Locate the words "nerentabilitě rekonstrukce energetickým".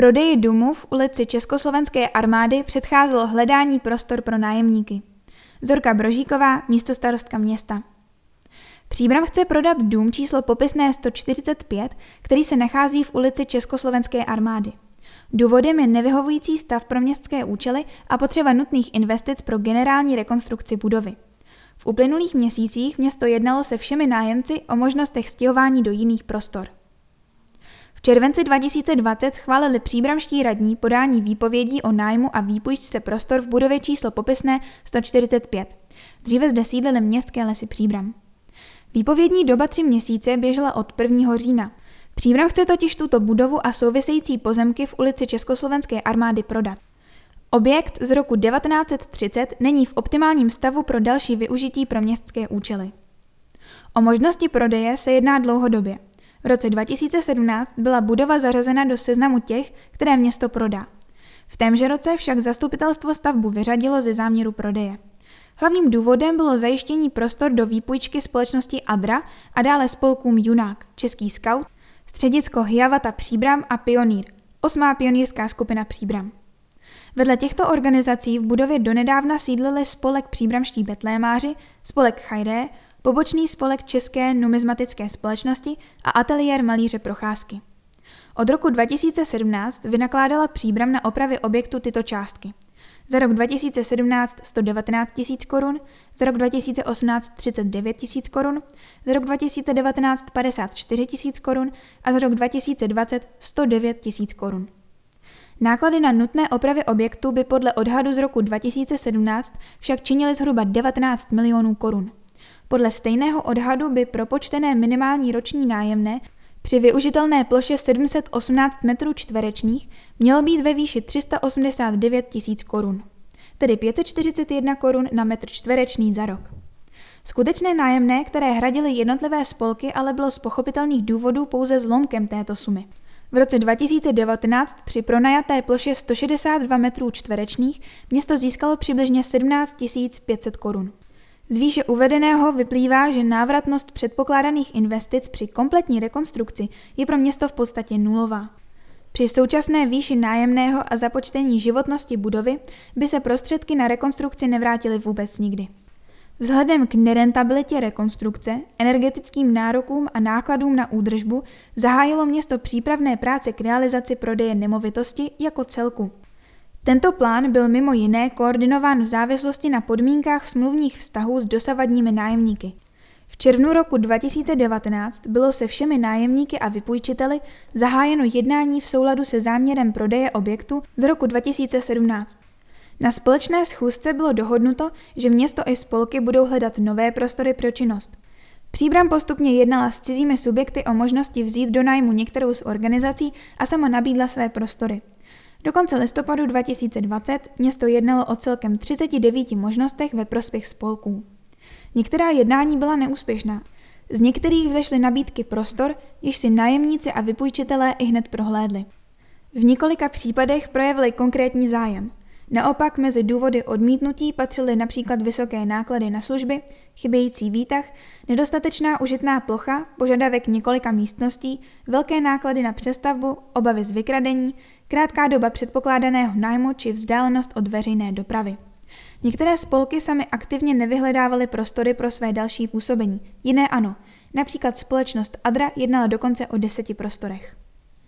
156.94-159.54